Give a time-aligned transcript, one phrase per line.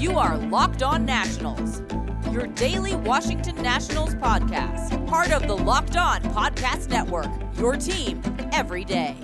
[0.00, 1.82] You are Locked On Nationals,
[2.30, 7.26] your daily Washington Nationals podcast, part of the Locked On Podcast Network,
[7.56, 8.22] your team
[8.52, 9.16] every day.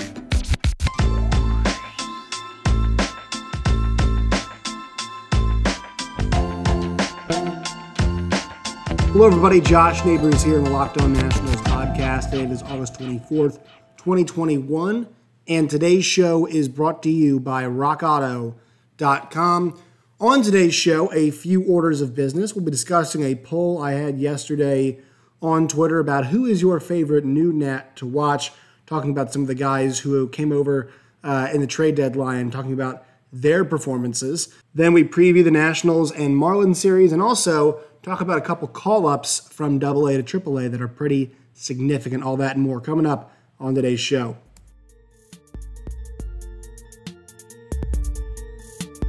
[9.12, 9.60] Hello, everybody.
[9.60, 12.32] Josh Neighbors here in the Locked On Nationals podcast.
[12.32, 13.60] Today is August 24th,
[13.98, 15.06] 2021.
[15.46, 19.78] And today's show is brought to you by RockAuto.com.
[20.24, 22.54] On today's show, a few orders of business.
[22.54, 25.00] We'll be discussing a poll I had yesterday
[25.42, 28.50] on Twitter about who is your favorite new net to watch,
[28.86, 30.90] talking about some of the guys who came over
[31.22, 34.48] uh, in the trade deadline, talking about their performances.
[34.74, 39.06] Then we preview the Nationals and Marlins series and also talk about a couple call
[39.06, 42.24] ups from AA to AAA that are pretty significant.
[42.24, 44.38] All that and more coming up on today's show.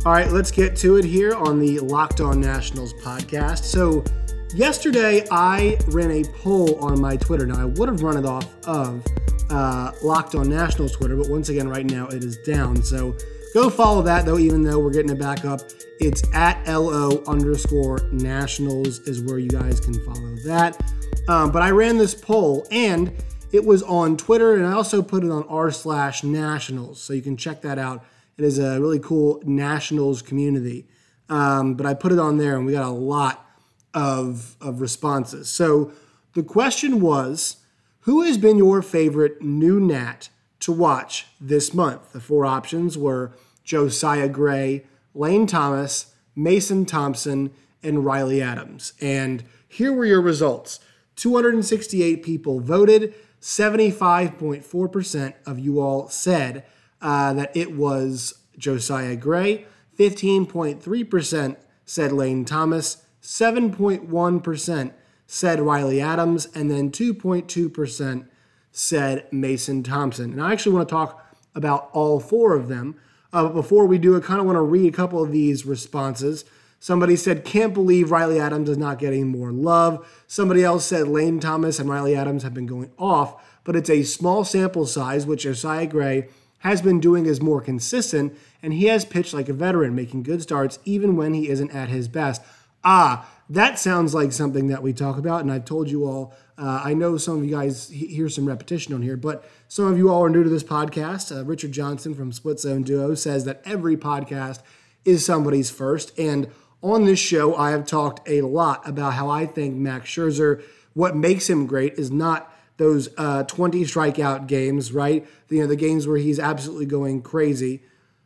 [0.06, 3.64] All right, let's get to it here on the Locked On Nationals podcast.
[3.64, 4.04] So,
[4.54, 7.48] yesterday I ran a poll on my Twitter.
[7.48, 9.04] Now, I would have run it off of
[9.50, 12.84] uh, Locked On Nationals Twitter, but once again, right now it is down.
[12.84, 13.18] So,
[13.56, 15.62] go follow that though, even though we're getting it back up.
[16.00, 20.80] It's at LO underscore nationals, is where you guys can follow that.
[21.28, 23.12] Um, but I ran this poll and
[23.52, 27.02] it was on Twitter, and I also put it on r slash nationals.
[27.02, 28.06] So, you can check that out
[28.38, 30.88] it is a really cool Nationals community.
[31.30, 33.50] Um, but I put it on there and we got a lot
[33.94, 35.50] of, of responses.
[35.50, 35.92] So
[36.34, 37.58] the question was
[38.02, 40.30] Who has been your favorite new Nat
[40.62, 42.12] to watch this month?
[42.12, 43.32] The four options were
[43.64, 48.94] Josiah Gray, Lane Thomas, Mason Thompson, and Riley Adams.
[49.02, 50.80] And here were your results
[51.16, 56.66] 268 people voted, 75.4% of you all said
[57.02, 59.66] uh, that it was Josiah Gray.
[59.98, 63.04] 15.3% said Lane Thomas.
[63.22, 64.92] 7.1%
[65.28, 66.48] said Riley Adams.
[66.54, 68.28] And then 2.2%
[68.72, 70.34] said Mason Thompson.
[70.34, 72.96] And I actually want to talk about all four of them.
[73.32, 75.66] Uh, but before we do, I kind of want to read a couple of these
[75.66, 76.46] responses.
[76.80, 80.08] Somebody said, Can't believe Riley Adams is not getting more love.
[80.28, 84.04] Somebody else said, Lane Thomas and Riley Adams have been going off, but it's a
[84.04, 86.28] small sample size, which Josiah Gray
[86.66, 90.42] has been doing is more consistent, and he has pitched like a veteran, making good
[90.42, 92.42] starts even when he isn't at his best.
[92.84, 96.34] Ah, that sounds like something that we talk about, and I've told you all.
[96.58, 100.00] Uh, I know some of you guys hear some repetition on here, but some of
[100.00, 101.32] you all are new to this podcast.
[101.32, 104.64] Uh, Richard Johnson from Split Zone Duo says that every podcast
[105.04, 106.50] is somebody's first, and
[106.82, 110.64] on this show, I have talked a lot about how I think Max Scherzer,
[110.96, 115.26] what makes him great is not those uh, 20 strikeout games, right?
[115.50, 117.84] You know, the games where he's absolutely going crazy.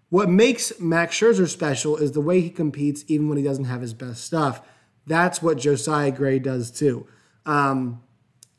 [0.10, 3.82] What makes Max Scherzer special is the way he competes, even when he doesn't have
[3.82, 4.62] his best stuff.
[5.06, 7.08] That's what Josiah Gray does too.
[7.46, 8.02] Um,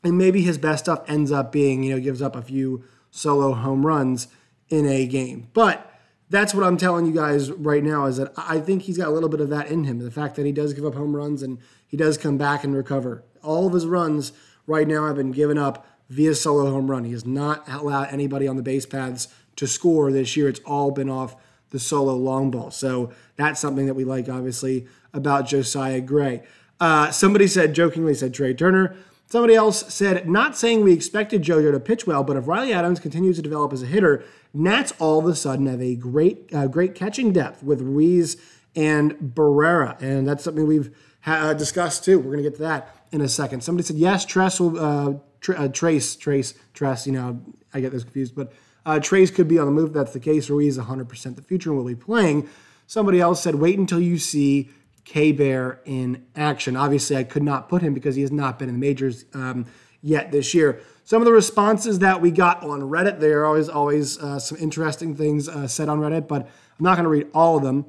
[0.03, 3.53] and maybe his best stuff ends up being, you know, gives up a few solo
[3.53, 4.27] home runs
[4.69, 5.49] in a game.
[5.53, 5.87] But
[6.29, 9.11] that's what I'm telling you guys right now is that I think he's got a
[9.11, 9.99] little bit of that in him.
[9.99, 12.73] The fact that he does give up home runs and he does come back and
[12.73, 13.23] recover.
[13.43, 14.31] All of his runs
[14.71, 17.03] right now have been given up via solo home run.
[17.03, 19.27] He has not allowed anybody on the base paths
[19.57, 20.49] to score this year.
[20.49, 21.35] It's all been off
[21.69, 22.71] the solo long ball.
[22.71, 26.43] So that's something that we like, obviously, about Josiah Gray.
[26.79, 28.95] Uh, somebody said, jokingly said Trea Turner.
[29.27, 32.99] Somebody else said, not saying we expected JoJo to pitch well, but if Riley Adams
[32.99, 36.67] continues to develop as a hitter, Nats all of a sudden have a great, uh,
[36.67, 38.35] great catching depth with Ruiz
[38.75, 42.19] and Barrera, and that's something we've ha- uh, discussed too.
[42.19, 43.61] We're going to get to that in a second.
[43.61, 47.05] Somebody said yes, Tress will uh, tra- uh, Trace Trace Tress.
[47.05, 47.41] You know,
[47.73, 48.53] I get this confused, but
[48.85, 49.93] uh, Trace could be on the move.
[49.93, 50.49] That's the case.
[50.49, 52.49] Ruiz 100% the future and will be playing.
[52.87, 54.69] Somebody else said wait until you see
[55.05, 56.75] Keibert in action.
[56.75, 59.65] Obviously, I could not put him because he has not been in the majors um,
[60.01, 60.81] yet this year.
[61.03, 64.57] Some of the responses that we got on Reddit, there are always always uh, some
[64.57, 67.85] interesting things uh, said on Reddit, but I'm not going to read all of them.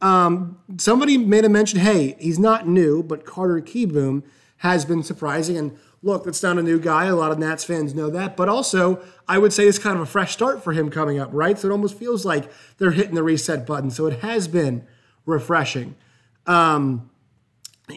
[0.00, 4.22] Um, somebody made a mention, hey, he's not new, but Carter Kieboom
[4.58, 5.56] has been surprising.
[5.56, 7.06] And look, that's not a new guy.
[7.06, 8.36] A lot of Nats fans know that.
[8.36, 11.30] But also, I would say it's kind of a fresh start for him coming up,
[11.32, 11.58] right?
[11.58, 13.90] So it almost feels like they're hitting the reset button.
[13.90, 14.86] So it has been
[15.24, 15.96] refreshing.
[16.46, 17.10] Um,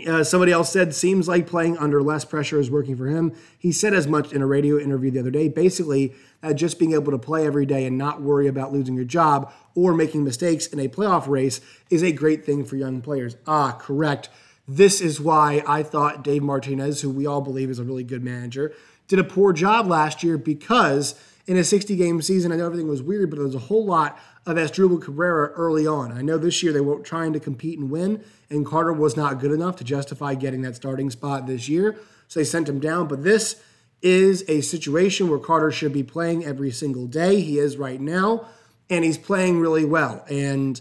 [0.08, 3.34] uh, somebody else said, seems like playing under less pressure is working for him.
[3.58, 5.48] He said as much in a radio interview the other day.
[5.48, 6.14] Basically,
[6.44, 9.52] uh, just being able to play every day and not worry about losing your job
[9.74, 11.60] or making mistakes in a playoff race
[11.90, 13.36] is a great thing for young players.
[13.48, 14.30] Ah, correct.
[14.72, 18.24] This is why I thought Dave Martinez, who we all believe is a really good
[18.24, 18.72] manager,
[19.08, 21.16] did a poor job last year because
[21.48, 23.84] in a 60 game season, I know everything was weird, but there was a whole
[23.84, 26.12] lot of Asdrubal Cabrera early on.
[26.12, 29.40] I know this year they were trying to compete and win, and Carter was not
[29.40, 33.08] good enough to justify getting that starting spot this year, so they sent him down.
[33.08, 33.60] But this
[34.04, 37.42] is a situation where Carter should be playing every single day.
[37.42, 38.46] He is right now,
[38.88, 40.24] and he's playing really well.
[40.30, 40.80] And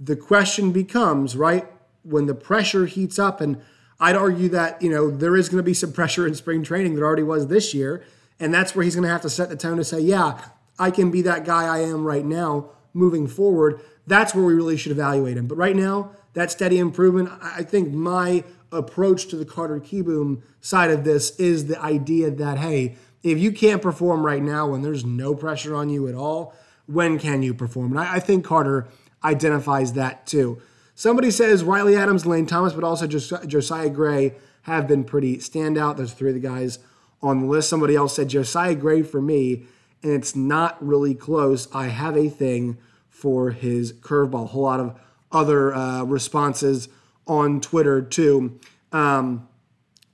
[0.00, 1.66] the question becomes, right,
[2.08, 3.60] when the pressure heats up, and
[3.98, 6.94] I'd argue that, you know, there is going to be some pressure in spring training
[6.94, 8.04] that already was this year.
[8.38, 10.38] And that's where he's going to have to set the tone to say, yeah,
[10.78, 13.80] I can be that guy I am right now moving forward.
[14.06, 15.46] That's where we really should evaluate him.
[15.46, 20.90] But right now, that steady improvement, I think my approach to the Carter Kieboom side
[20.90, 25.04] of this is the idea that, hey, if you can't perform right now when there's
[25.04, 26.54] no pressure on you at all,
[26.86, 27.92] when can you perform?
[27.92, 28.86] And I, I think Carter
[29.24, 30.60] identifies that too.
[30.98, 35.98] Somebody says Riley Adams, Lane Thomas, but also Josiah Gray have been pretty standout.
[35.98, 36.78] There's three of the guys
[37.22, 37.68] on the list.
[37.68, 39.66] Somebody else said Josiah Gray for me,
[40.02, 41.68] and it's not really close.
[41.74, 42.78] I have a thing
[43.10, 44.44] for his curveball.
[44.44, 44.98] A whole lot of
[45.30, 46.88] other uh, responses
[47.26, 48.58] on Twitter too.
[48.90, 49.46] Um,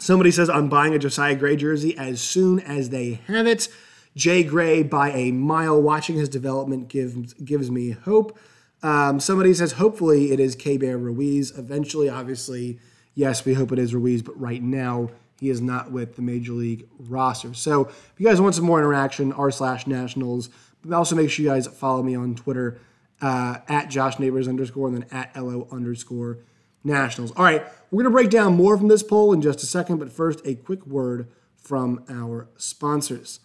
[0.00, 3.68] somebody says, I'm buying a Josiah Gray jersey as soon as they have it.
[4.16, 5.80] Jay Gray by a mile.
[5.80, 8.36] Watching his development gives gives me hope.
[8.82, 11.56] Um, somebody says, hopefully it is Keibert Ruiz.
[11.56, 12.78] Eventually, obviously,
[13.14, 16.52] yes, we hope it is Ruiz, but right now he is not with the Major
[16.52, 17.54] League roster.
[17.54, 20.48] So if you guys want some more interaction, r slash nationals,
[20.84, 22.80] but also make sure you guys follow me on Twitter
[23.20, 26.38] uh, at Josh Neighbors underscore and then at LO underscore
[26.84, 27.32] nationals.
[27.32, 29.98] All right, we're going to break down more from this poll in just a second,
[29.98, 33.38] but first, a quick word from our sponsors.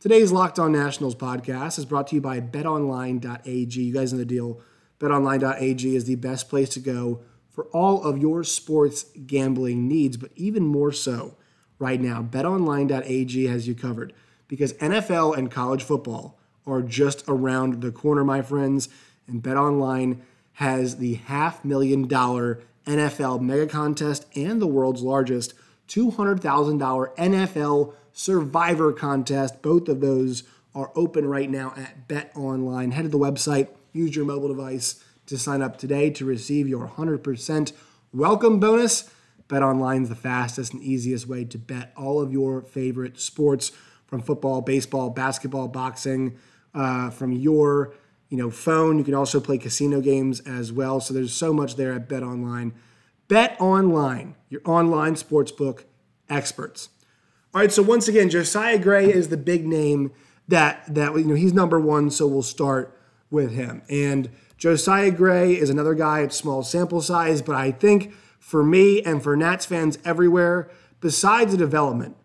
[0.00, 3.80] Today's Locked On Nationals podcast is brought to you by betonline.ag.
[3.80, 4.60] You guys know the deal.
[5.00, 7.20] BetOnline.ag is the best place to go
[7.50, 11.36] for all of your sports gambling needs, but even more so
[11.78, 12.22] right now.
[12.22, 14.12] BetOnline.ag has you covered
[14.48, 18.88] because NFL and college football are just around the corner, my friends.
[19.26, 20.20] And BetOnline
[20.54, 25.54] has the half million dollar NFL mega contest and the world's largest
[25.88, 29.62] $200,000 NFL survivor contest.
[29.62, 30.44] Both of those
[30.74, 32.92] are open right now at BetOnline.
[32.92, 36.88] Head to the website Use your mobile device to sign up today to receive your
[36.88, 37.72] 100%
[38.12, 39.08] welcome bonus.
[39.46, 43.70] Bet online is the fastest and easiest way to bet all of your favorite sports
[44.04, 46.36] from football, baseball, basketball, boxing,
[46.74, 47.94] uh, from your
[48.30, 48.98] you know phone.
[48.98, 50.98] You can also play casino games as well.
[50.98, 52.72] So there's so much there at Bet Online.
[53.28, 55.84] Bet Online, your online sportsbook
[56.28, 56.88] experts.
[57.54, 60.10] All right, so once again, Josiah Gray is the big name
[60.48, 62.10] that that you know he's number one.
[62.10, 62.93] So we'll start
[63.30, 63.82] with him.
[63.88, 69.02] And Josiah Gray is another guy at small sample size, but I think for me
[69.02, 72.16] and for Nats fans everywhere, besides the development,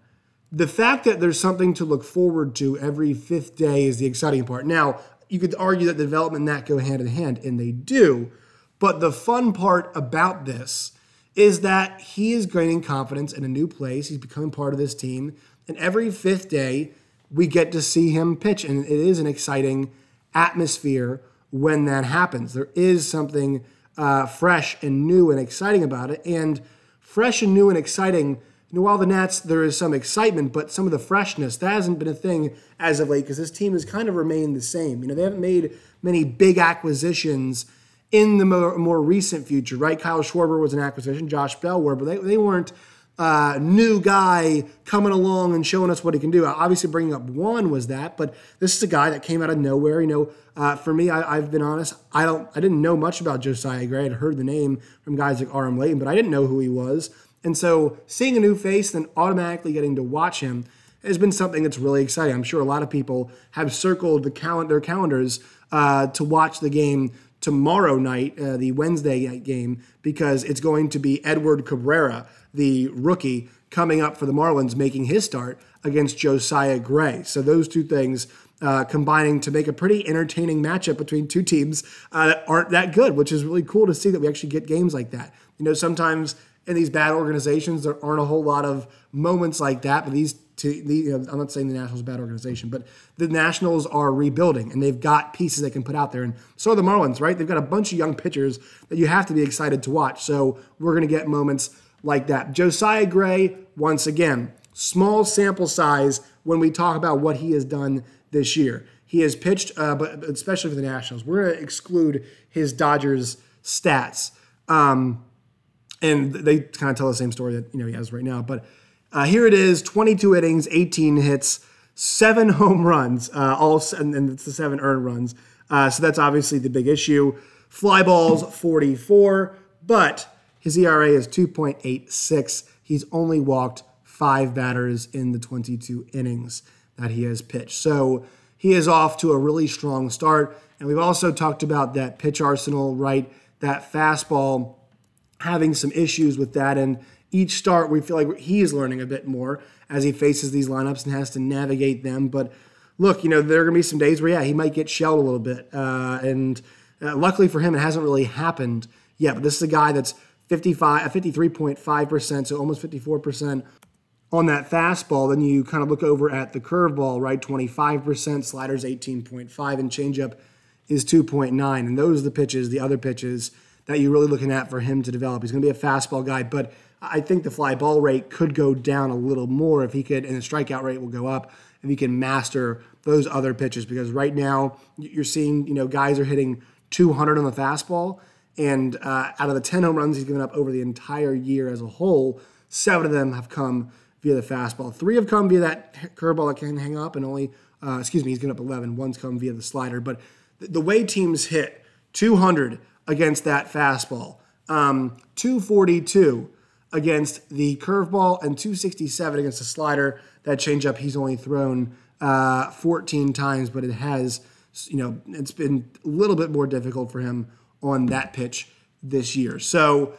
[0.52, 4.46] the fact that there's something to look forward to every fifth day is the exciting
[4.46, 4.66] part.
[4.66, 5.00] Now,
[5.30, 8.32] you could argue that the development and that go hand in hand, and they do.
[8.80, 10.94] But the fun part about this
[11.36, 14.10] is that he is gaining confidence in a new place.
[14.10, 15.36] He's becoming part of this team.
[15.68, 16.94] And every fifth day,
[17.30, 18.64] we get to see him pitch.
[18.64, 19.92] And it is an exciting
[20.34, 21.22] atmosphere
[21.52, 22.54] when that happens.
[22.54, 23.64] There is something
[23.98, 26.22] uh, fresh and new and exciting about it.
[26.26, 26.62] And
[27.00, 28.30] fresh and new and exciting,
[28.70, 31.72] you know, while the Nats, there is some excitement, but some of the freshness, that
[31.72, 34.62] hasn't been a thing as of late because this team has kind of remained the
[34.62, 35.02] same.
[35.02, 35.72] You know, they haven't made
[36.02, 37.66] many big acquisitions
[38.12, 40.00] in the more, more recent future, right?
[40.00, 42.72] Kyle Schwarber was an acquisition, Josh Bell were, but they, they weren't
[43.20, 46.46] uh, new guy coming along and showing us what he can do.
[46.46, 49.58] Obviously, bringing up one was that, but this is a guy that came out of
[49.58, 50.00] nowhere.
[50.00, 51.96] You know, uh, for me, I, have been honest.
[52.14, 54.06] I don't, I didn't know much about Josiah Gray.
[54.06, 55.78] I'd heard the name from guys like R.M.
[55.78, 57.10] Layton, but I didn't know who he was.
[57.44, 60.64] And so, seeing a new face, then automatically getting to watch him
[61.04, 62.34] has been something that's really exciting.
[62.34, 65.42] I'm sure a lot of people have circled the cal- their calendars
[65.74, 71.00] uh, to watch the game tomorrow night, uh, the Wednesday game, because it's going to
[71.00, 76.80] be Edward Cabrera the rookie coming up for the Marlins, making his start against Josiah
[76.80, 77.24] Gray.
[77.24, 78.28] So those two things
[78.62, 82.94] uh, combining to make a pretty entertaining matchup between two teams uh, that aren't that
[82.94, 85.34] good, which is really cool to see that we actually get games like that.
[85.58, 86.36] You know, sometimes
[86.70, 90.34] in these bad organizations, there aren't a whole lot of moments like that, but these
[90.56, 92.86] two, the, you know, I'm not saying the Nationals bad organization, but
[93.18, 96.22] the Nationals are rebuilding and they've got pieces they can put out there.
[96.22, 97.36] And so are the Marlins, right?
[97.36, 98.60] They've got a bunch of young pitchers
[98.90, 100.24] that you have to be excited to watch.
[100.24, 102.52] So we're going to get moments like that.
[102.52, 108.04] Josiah Gray, once again, small sample size when we talk about what he has done
[108.30, 108.86] this year.
[109.08, 111.26] He has pitched, uh, but especially for the Nationals.
[111.26, 114.32] We're going to exclude his Dodgers stats,
[114.68, 115.26] um,
[116.02, 118.42] and they kind of tell the same story that you know he has right now.
[118.42, 118.66] But
[119.12, 121.66] uh, here it is: 22 innings, 18 hits,
[121.96, 125.36] seven home runs, uh, all, and, and it's the seven earned runs.
[125.70, 127.38] Uh, so that's obviously the big issue.
[127.70, 130.28] Fly balls 44, but
[130.60, 132.70] his ERA is 2.86.
[132.82, 136.64] He's only walked five batters in the 22 innings
[136.98, 137.78] that he has pitched.
[137.78, 138.26] So
[138.58, 140.60] he is off to a really strong start.
[140.80, 143.32] And we've also talked about that pitch arsenal, right?
[143.60, 144.76] That fastball
[145.40, 146.78] having some issues with that.
[146.78, 147.00] And
[147.32, 150.68] each start, we feel like he is learning a bit more as he faces these
[150.68, 152.28] lineups and has to navigate them.
[152.28, 152.52] But
[152.98, 154.90] look, you know, there are going to be some days where, yeah, he might get
[154.90, 155.70] shelled a little bit.
[155.74, 156.62] Uh, and
[157.02, 159.36] uh, luckily for him, it hasn't really happened yet.
[159.36, 160.14] But this is a guy that's
[160.48, 163.64] 55, 53.5%, so almost 54%
[164.32, 165.30] on that fastball.
[165.30, 167.40] Then you kind of look over at the curveball, right?
[167.40, 170.38] 25%, sliders 18.5, and changeup
[170.88, 171.80] is 2.9.
[171.80, 173.52] And those are the pitches, the other pitches
[173.90, 175.42] that you're really looking at for him to develop.
[175.42, 178.54] He's going to be a fastball guy, but I think the fly ball rate could
[178.54, 181.52] go down a little more if he could, and the strikeout rate will go up
[181.82, 183.88] if he can master those other pitches.
[183.88, 188.20] Because right now you're seeing, you know, guys are hitting 200 on the fastball,
[188.60, 191.68] and uh, out of the 10 home runs he's given up over the entire year
[191.68, 193.92] as a whole, seven of them have come
[194.22, 194.94] via the fastball.
[194.94, 197.50] Three have come via that curveball that can hang up, and only,
[197.82, 198.96] uh, excuse me, he's given up 11.
[198.98, 200.00] One's come via the slider.
[200.00, 200.22] But
[200.60, 202.80] the way teams hit 200
[203.10, 204.38] against that fastball,
[204.70, 206.50] um, 242
[206.94, 210.22] against the curveball, and 267 against the slider.
[210.44, 214.42] That changeup he's only thrown uh, 14 times, but it has,
[214.86, 217.48] you know, it's been a little bit more difficult for him
[217.82, 218.70] on that pitch
[219.02, 219.58] this year.
[219.58, 220.14] So,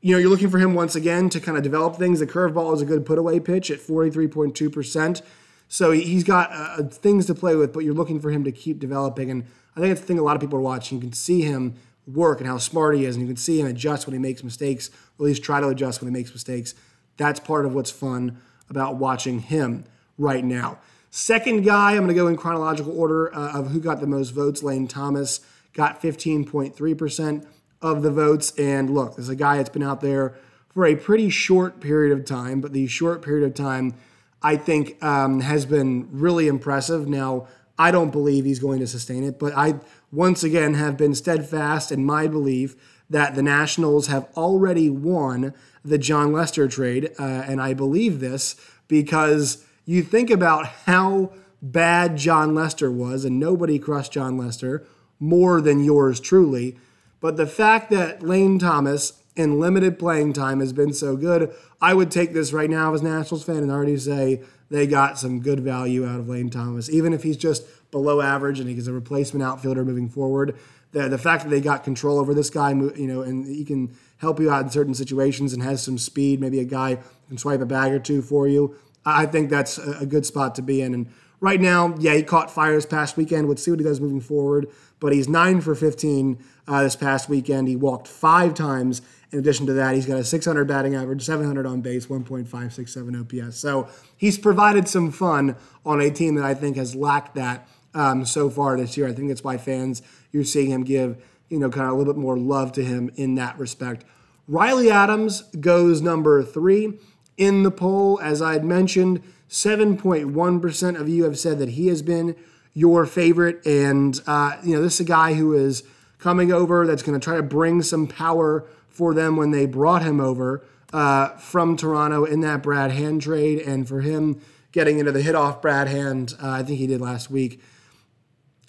[0.00, 2.20] you know, you're looking for him once again to kind of develop things.
[2.20, 5.22] The curveball is a good put away pitch at 43.2%.
[5.68, 8.78] So he's got uh, things to play with, but you're looking for him to keep
[8.78, 9.30] developing.
[9.32, 10.98] And I think it's the thing a lot of people are watching.
[10.98, 11.74] You can see him
[12.06, 14.44] work and how smart he is, and you can see him adjust when he makes
[14.44, 16.74] mistakes, or at least try to adjust when he makes mistakes.
[17.16, 19.84] That's part of what's fun about watching him
[20.18, 20.78] right now.
[21.10, 24.30] Second guy, I'm going to go in chronological order uh, of who got the most
[24.30, 24.62] votes.
[24.62, 25.40] Lane Thomas
[25.72, 27.46] got 15.3%
[27.80, 28.52] of the votes.
[28.58, 30.34] And look, there's a guy that's been out there
[30.68, 33.94] for a pretty short period of time, but the short period of time
[34.42, 37.08] I think um, has been really impressive.
[37.08, 39.80] Now, I don't believe he's going to sustain it, but I
[40.10, 42.74] once again have been steadfast in my belief
[43.10, 45.54] that the Nationals have already won
[45.84, 47.10] the Jon Lester trade.
[47.18, 48.56] Uh, and I believe this
[48.88, 54.84] because you think about how bad Jon Lester was, and nobody crushed Jon Lester
[55.18, 56.76] more than yours truly.
[57.20, 61.94] But the fact that Lane Thomas in limited playing time has been so good, I
[61.94, 64.40] would take this right now as Nationals fan and already say
[64.70, 68.58] they got some good value out of Lane Thomas, even if he's just below average
[68.58, 70.56] and he's a replacement outfielder moving forward.
[70.92, 73.94] The, the fact that they got control over this guy, you know, and he can
[74.18, 77.60] help you out in certain situations and has some speed, maybe a guy can swipe
[77.60, 78.74] a bag or two for you.
[79.04, 80.94] I think that's a good spot to be in.
[80.94, 83.48] And right now, yeah, he caught fire this past weekend.
[83.48, 84.66] Let's see what he does moving forward.
[84.98, 87.68] But he's nine for 15 uh, this past weekend.
[87.68, 89.02] He walked five times.
[89.36, 93.58] In addition to that, he's got a 600 batting average, 700 on base, 1.567 OPS.
[93.58, 98.24] So he's provided some fun on a team that I think has lacked that um,
[98.24, 99.06] so far this year.
[99.06, 100.00] I think that's why fans,
[100.32, 103.10] you're seeing him give, you know, kind of a little bit more love to him
[103.16, 104.06] in that respect.
[104.48, 106.94] Riley Adams goes number three
[107.36, 108.18] in the poll.
[108.22, 112.36] As I had mentioned, 7.1% of you have said that he has been
[112.72, 113.66] your favorite.
[113.66, 115.82] And, uh, you know, this is a guy who is
[116.18, 118.66] coming over that's going to try to bring some power
[118.96, 123.60] for them when they brought him over uh, from Toronto in that Brad Hand trade.
[123.60, 124.40] And for him
[124.72, 127.60] getting into the hit off Brad Hand, uh, I think he did last week,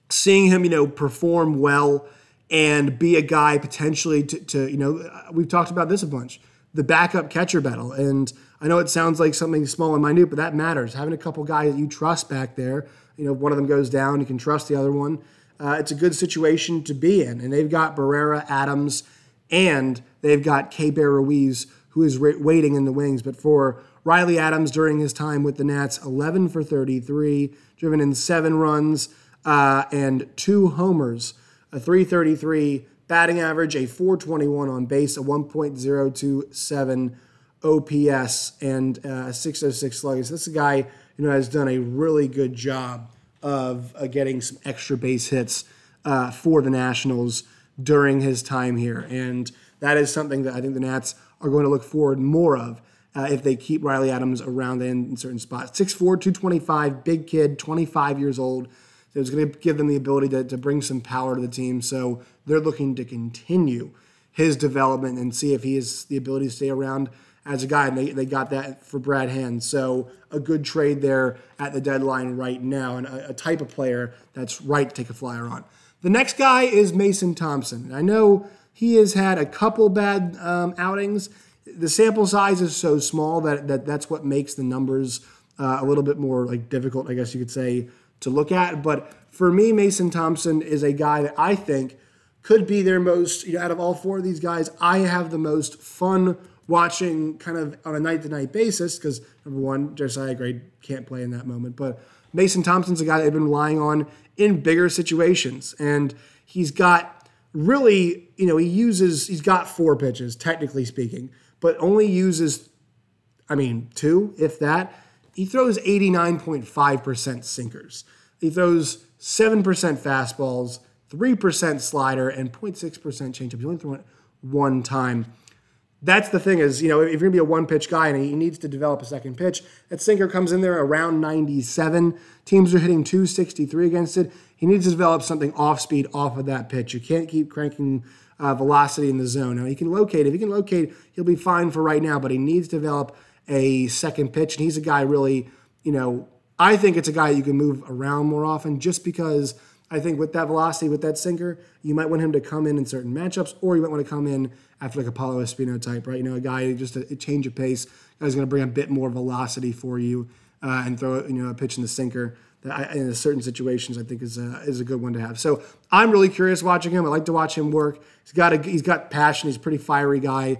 [0.10, 2.06] seeing him, you know, perform well
[2.50, 6.40] and be a guy potentially to, to you know, we've talked about this a bunch
[6.74, 7.92] the backup catcher battle.
[7.92, 8.32] And
[8.62, 10.94] I know it sounds like something small and minute, but that matters.
[10.94, 13.90] Having a couple guys that you trust back there, you know, one of them goes
[13.90, 15.20] down, you can trust the other one.
[15.60, 17.42] Uh, it's a good situation to be in.
[17.42, 19.04] And they've got Barrera, Adams,
[19.50, 23.22] and they've got Keibert Ruiz, who is waiting in the wings.
[23.22, 28.14] But for Riley Adams during his time with the Nats, 11 for 33, driven in
[28.16, 29.10] seven runs
[29.46, 31.34] uh, and two homers,
[31.72, 37.16] a 333 batting average, a 421 on base, a 1.027
[37.64, 40.24] OPS, and a 606 slugging.
[40.24, 40.76] This guy,
[41.18, 43.10] you know, has done a really good job
[43.42, 45.64] of uh, getting some extra base hits
[46.06, 47.44] uh, for the Nationals
[47.82, 51.64] during his time here, and that is something that I think the Nats are going
[51.64, 52.82] to look forward more of.
[53.16, 55.72] Uh, if they keep Riley Adams around in, in certain spots.
[55.80, 58.68] 6'4, 225, big kid, 25 years old.
[59.12, 61.48] So it's going to give them the ability to, to bring some power to the
[61.48, 61.82] team.
[61.82, 63.92] So they're looking to continue
[64.32, 67.10] his development and see if he has the ability to stay around
[67.44, 67.88] as a guy.
[67.88, 69.64] And they, they got that for Brad Hand.
[69.64, 73.70] So a good trade there at the deadline right now and a, a type of
[73.70, 75.64] player that's right to take a flyer on.
[76.02, 77.94] The next guy is Mason Thompson.
[77.94, 81.30] I know he has had a couple bad um, outings.
[81.66, 85.22] The sample size is so small that, that that's what makes the numbers
[85.60, 87.90] uh, a little bit more like difficult, I guess you could say,
[88.20, 88.84] to look at.
[88.84, 91.98] But for me, Mason Thompson is a guy that I think
[92.44, 95.32] could be their most, you know, out of all four of these guys, I have
[95.32, 96.38] the most fun
[96.68, 101.06] watching kind of on a night to night basis because number one, Josiah Gray can't
[101.06, 101.76] play in that moment.
[101.76, 102.00] But
[102.34, 105.76] Mason Thompson's a guy they've been relying on in bigger situations.
[105.80, 106.14] And
[106.46, 112.06] he's got really, you know, he uses, he's got four pitches, technically speaking, but only
[112.06, 112.70] uses,
[113.50, 114.94] I mean, two, if that.
[115.34, 118.06] He throws 89.5% sinkers.
[118.40, 120.80] He throws 7% fastballs,
[121.12, 123.56] 3% slider, and 0.6% changeup.
[123.56, 124.06] He's only thrown it
[124.42, 125.26] one time.
[126.02, 128.08] That's the thing is, you know, if you're going to be a one pitch guy
[128.08, 132.18] and he needs to develop a second pitch, that sinker comes in there around 97.
[132.46, 134.32] Teams are hitting 263 against it.
[134.56, 136.94] He needs to develop something off speed off of that pitch.
[136.94, 138.04] You can't keep cranking
[138.40, 139.58] uh, velocity in the zone.
[139.58, 140.28] Now, he can locate.
[140.28, 143.16] If he can locate, he'll be fine for right now, but he needs to develop
[143.48, 144.56] a second pitch.
[144.56, 145.50] And he's a guy really,
[145.84, 146.28] you know,
[146.60, 149.56] I think it's a guy you can move around more often just because
[149.90, 152.78] I think with that velocity, with that sinker, you might want him to come in
[152.78, 154.52] in certain matchups, or you might want to come in
[154.82, 156.18] after like a Espino type, right?
[156.18, 157.86] You know, a guy just a, a change of pace,
[158.20, 160.28] guy's going to bring a bit more velocity for you
[160.62, 163.98] uh, and throw you know a pitch in the sinker that I, in certain situations
[163.98, 165.40] I think is a, is a good one to have.
[165.40, 167.06] So I'm really curious watching him.
[167.06, 168.04] I like to watch him work.
[168.24, 169.48] He's got a, he's got passion.
[169.48, 170.58] He's a pretty fiery guy.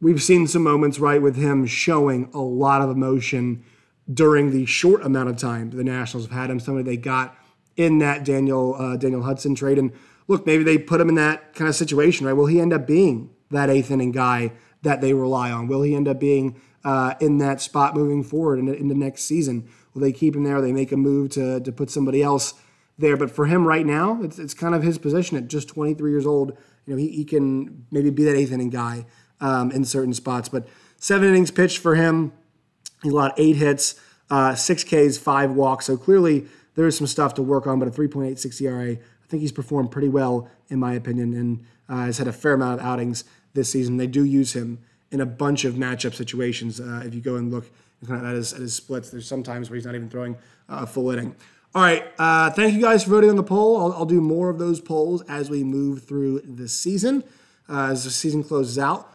[0.00, 3.64] We've seen some moments right with him showing a lot of emotion
[4.12, 6.60] during the short amount of time the Nationals have had him.
[6.60, 7.36] Somebody they got
[7.80, 9.92] in that Daniel uh, Daniel Hudson trade, and
[10.28, 12.32] look, maybe they put him in that kind of situation, right?
[12.32, 15.66] Will he end up being that eighth inning guy that they rely on?
[15.66, 19.68] Will he end up being uh, in that spot moving forward in, the next season?
[19.92, 20.60] Will they keep him there?
[20.60, 22.54] They make a move to, to put somebody else
[22.96, 23.16] there.
[23.16, 26.26] But for him right now, it's, it's kind of his position at just 23 years
[26.26, 26.56] old.
[26.86, 29.06] You know, he, he can maybe be that eighth inning guy
[29.40, 30.48] um, in certain spots.
[30.48, 32.32] But seven innings pitched for him.
[33.02, 33.96] He allowed eight hits,
[34.30, 35.86] uh, six Ks, five walks.
[35.86, 36.46] So clearly
[36.80, 37.78] there is some stuff to work on.
[37.78, 42.06] But a 3.86 ERA, I think he's performed pretty well in my opinion, and uh,
[42.06, 43.98] has had a fair amount of outings this season.
[43.98, 44.78] They do use him
[45.10, 46.80] in a bunch of matchup situations.
[46.80, 47.66] Uh, if you go and look
[48.10, 49.10] at his, at his splits.
[49.10, 50.38] There's some times where he's not even throwing
[50.70, 51.36] a full inning.
[51.74, 52.02] All right.
[52.18, 53.76] Uh, thank you guys for voting on the poll.
[53.76, 57.24] I'll, I'll, do more of those polls as we move through the season,
[57.68, 59.12] uh, as the season closes out.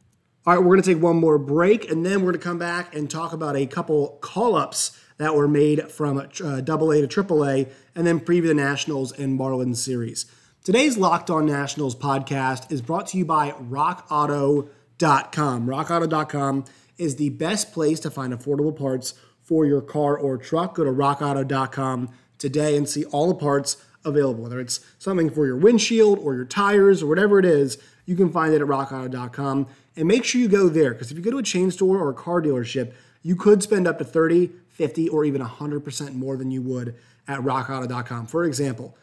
[0.47, 2.59] All right, we're going to take one more break, and then we're going to come
[2.59, 7.01] back and talk about a couple call ups that were made from uh, Double A
[7.01, 10.27] to Triple A, and then preview the Nationals and Marlins series.
[10.63, 14.69] Today's Locked On Nationals podcast is brought to you by RockAuto.com.
[15.65, 16.65] RockAuto.com
[16.99, 20.75] is the best place to find affordable parts for your car or truck.
[20.75, 24.43] Go to rockauto.com today and see all the parts available.
[24.43, 28.31] Whether it's something for your windshield or your tires or whatever it is, you can
[28.31, 29.65] find it at rockauto.com.
[29.97, 32.09] And make sure you go there because if you go to a chain store or
[32.09, 36.51] a car dealership, you could spend up to 30, 50, or even 100% more than
[36.51, 36.95] you would
[37.27, 38.27] at rockauto.com.
[38.27, 38.97] For example,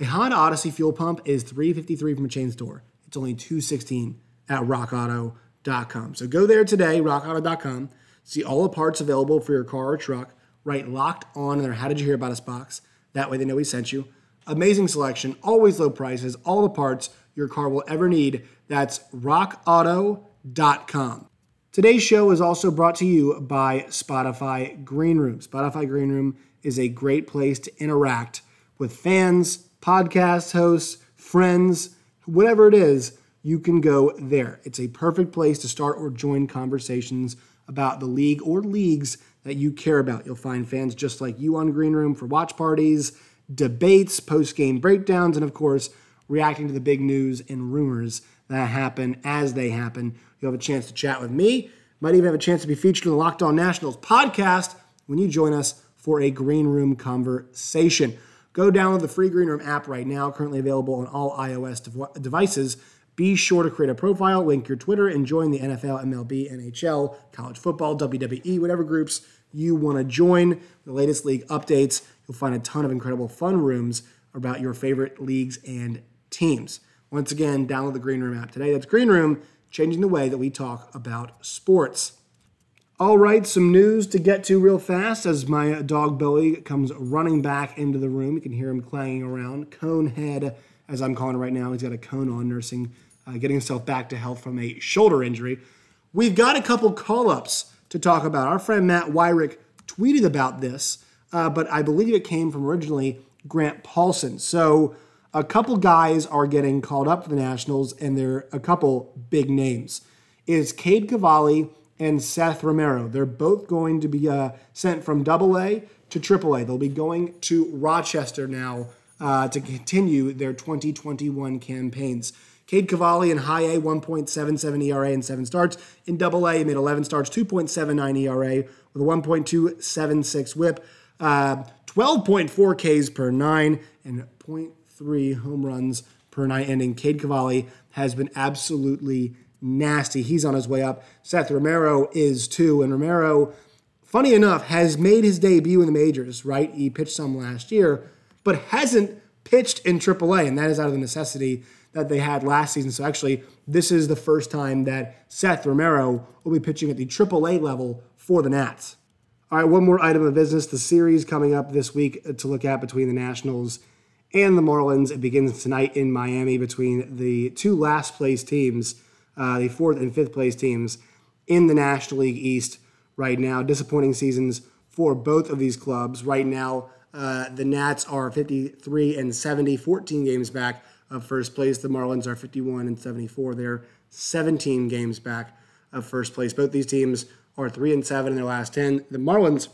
[0.00, 2.82] a Honda Odyssey fuel pump is 353 from a chain store.
[3.06, 6.14] It's only 216 at rockauto.com.
[6.14, 7.90] So go there today, rockauto.com,
[8.24, 10.32] see all the parts available for your car or truck,
[10.64, 12.80] write locked on in their How Did You Hear About Us box.
[13.12, 14.08] That way they know we sent you.
[14.46, 18.48] Amazing selection, always low prices, all the parts your car will ever need.
[18.68, 20.29] That's rockauto.com.
[21.70, 25.40] Today's show is also brought to you by Spotify Greenroom.
[25.40, 28.40] Spotify Greenroom is a great place to interact
[28.78, 34.60] with fans, podcast hosts, friends, whatever it is you can go there.
[34.64, 37.36] It's a perfect place to start or join conversations
[37.68, 40.24] about the league or leagues that you care about.
[40.24, 43.12] You'll find fans just like you on Green Room for watch parties,
[43.54, 45.90] debates, post game breakdowns, and of course,
[46.28, 50.18] reacting to the big news and rumors that happen as they happen.
[50.40, 51.70] You'll have a chance to chat with me.
[52.00, 54.74] Might even have a chance to be featured in the Locked On Nationals podcast
[55.06, 58.16] when you join us for a Green Room conversation.
[58.52, 61.82] Go download the free Green Room app right now, currently available on all iOS
[62.20, 62.78] devices.
[63.16, 67.16] Be sure to create a profile, link your Twitter, and join the NFL, MLB, NHL,
[67.32, 69.20] college football, WWE, whatever groups
[69.52, 70.60] you want to join.
[70.86, 72.02] The latest league updates.
[72.26, 76.00] You'll find a ton of incredible fun rooms about your favorite leagues and
[76.30, 76.80] teams.
[77.10, 78.72] Once again, download the Green Room app today.
[78.72, 82.12] That's Green Room, changing the way that we talk about sports.
[82.98, 87.40] All right, some news to get to real fast as my dog Billy comes running
[87.40, 88.34] back into the room.
[88.34, 89.70] You can hear him clanging around.
[89.70, 90.54] Cone head,
[90.86, 91.72] as I'm calling it right now.
[91.72, 92.92] He's got a cone on nursing
[93.26, 95.58] uh, getting himself back to health from a shoulder injury.
[96.12, 98.48] We've got a couple call ups to talk about.
[98.48, 99.56] Our friend Matt Weyrich
[99.86, 104.40] tweeted about this, uh, but I believe it came from originally Grant Paulsen.
[104.40, 104.94] So
[105.32, 109.48] a couple guys are getting called up for the Nationals, and they're a couple big
[109.48, 110.02] names.
[110.46, 113.06] Is Cade Cavalli and Seth Romero.
[113.06, 116.64] They're both going to be uh, sent from Double A to Triple A.
[116.64, 118.88] They'll be going to Rochester now
[119.20, 122.32] uh, to continue their 2021 campaigns.
[122.66, 125.76] Cade Cavalli in high A, 1.77 ERA and seven starts.
[126.06, 128.64] In double A, he made 11 starts, 2.79 ERA
[128.94, 130.84] with a 1.276 whip,
[131.18, 134.24] uh, 12.4 Ks per nine, and
[135.00, 136.94] 0.3 home runs per nine inning.
[136.94, 140.22] Cade Cavalli has been absolutely nasty.
[140.22, 141.02] He's on his way up.
[141.22, 142.82] Seth Romero is too.
[142.82, 143.52] And Romero,
[144.02, 146.72] funny enough, has made his debut in the majors, right?
[146.72, 148.08] He pitched some last year,
[148.44, 150.46] but hasn't pitched in AAA.
[150.46, 152.92] And that is out of the necessity that they had last season.
[152.92, 157.06] So actually, this is the first time that Seth Romero will be pitching at the
[157.06, 158.96] AAA level for the Nats.
[159.50, 160.66] All right, one more item of business.
[160.66, 163.80] The series coming up this week to look at between the Nationals
[164.32, 165.10] and the Marlins.
[165.10, 168.96] It begins tonight in Miami between the two last place teams
[169.36, 170.98] uh, the fourth and fifth place teams
[171.46, 172.78] in the National League East
[173.16, 173.62] right now.
[173.62, 176.24] Disappointing seasons for both of these clubs.
[176.24, 181.78] Right now, uh, the Nats are 53 and 70, 14 games back of first place.
[181.78, 183.54] The Marlins are 51 and 74.
[183.54, 185.56] They're 17 games back
[185.92, 186.52] of first place.
[186.52, 189.06] Both these teams are 3 and 7 in their last 10.
[189.10, 189.68] The Marlins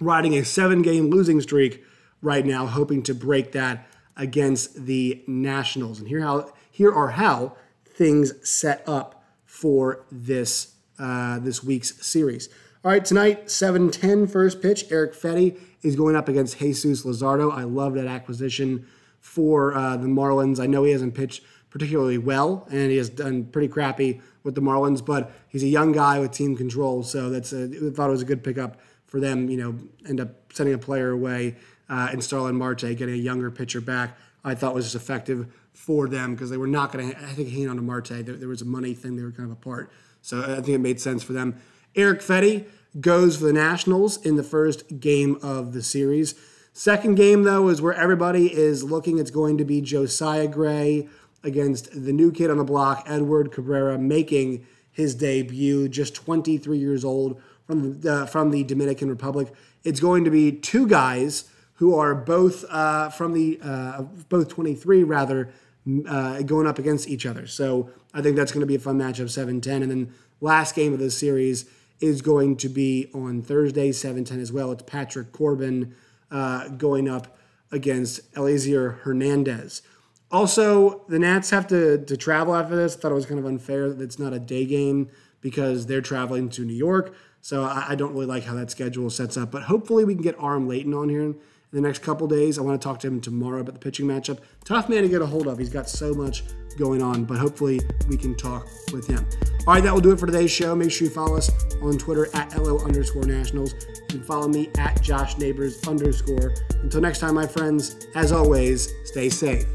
[0.00, 1.84] riding a seven game losing streak
[2.22, 6.00] right now, hoping to break that against the Nationals.
[6.00, 12.48] And here how here are how things set up for this uh, this week's series.
[12.84, 14.84] All right, tonight, 7-10 first pitch.
[14.90, 17.52] Eric Fedde is going up against Jesus Luzardo.
[17.52, 18.86] I love that acquisition
[19.20, 20.60] for uh, the Marlins.
[20.60, 24.60] I know he hasn't pitched particularly well, and he has done pretty crappy with the
[24.60, 28.12] Marlins, but he's a young guy with team control, so that's a, I thought it
[28.12, 29.50] was a good pickup for them.
[29.50, 29.78] You know,
[30.08, 31.56] end up sending a player away
[31.88, 34.16] uh, and Starling Marte, getting a younger pitcher back.
[34.44, 37.68] I thought was effective for them because they were not going to, I think, hang
[37.68, 38.08] on to Marte.
[38.08, 39.90] There, there, was a money thing, they were kind of apart.
[40.22, 41.60] So I think it made sense for them.
[41.94, 42.66] Eric Fedde
[43.00, 46.34] goes for the Nationals in the first game of the series.
[46.72, 49.18] Second game, though, is where everybody is looking.
[49.18, 51.08] It's going to be Josiah Gray
[51.42, 57.04] against the new kid on the block, Edward Cabrera, making his debut, just 23 years
[57.04, 59.52] old from the, uh, from the Dominican Republic.
[59.84, 65.04] It's going to be two guys who are both uh, from the uh, both 23
[65.04, 65.50] rather
[66.08, 67.46] uh, going up against each other.
[67.46, 69.82] So I think that's going to be a fun matchup, 7-10.
[69.82, 71.66] And then last game of the series
[72.00, 74.72] is going to be on Thursday, 7-10 as well.
[74.72, 75.94] It's Patrick Corbin
[76.30, 77.38] uh, going up
[77.70, 79.82] against Elieser Hernandez.
[80.30, 82.96] Also, the Nats have to, to travel after this.
[82.96, 85.08] I thought it was kind of unfair that it's not a day game
[85.40, 87.14] because they're traveling to New York.
[87.40, 89.52] So I, I don't really like how that schedule sets up.
[89.52, 91.34] But hopefully we can get Arm Leighton on here
[91.72, 92.58] the next couple days.
[92.58, 94.38] I want to talk to him tomorrow about the pitching matchup.
[94.64, 95.58] Tough man to get a hold of.
[95.58, 96.44] He's got so much
[96.78, 99.26] going on, but hopefully we can talk with him.
[99.66, 100.74] All right, that will do it for today's show.
[100.74, 101.50] Make sure you follow us
[101.82, 103.74] on Twitter at LO underscore nationals.
[104.08, 106.54] Can follow me at Josh Neighbors underscore.
[106.82, 109.66] Until next time, my friends, as always, stay safe.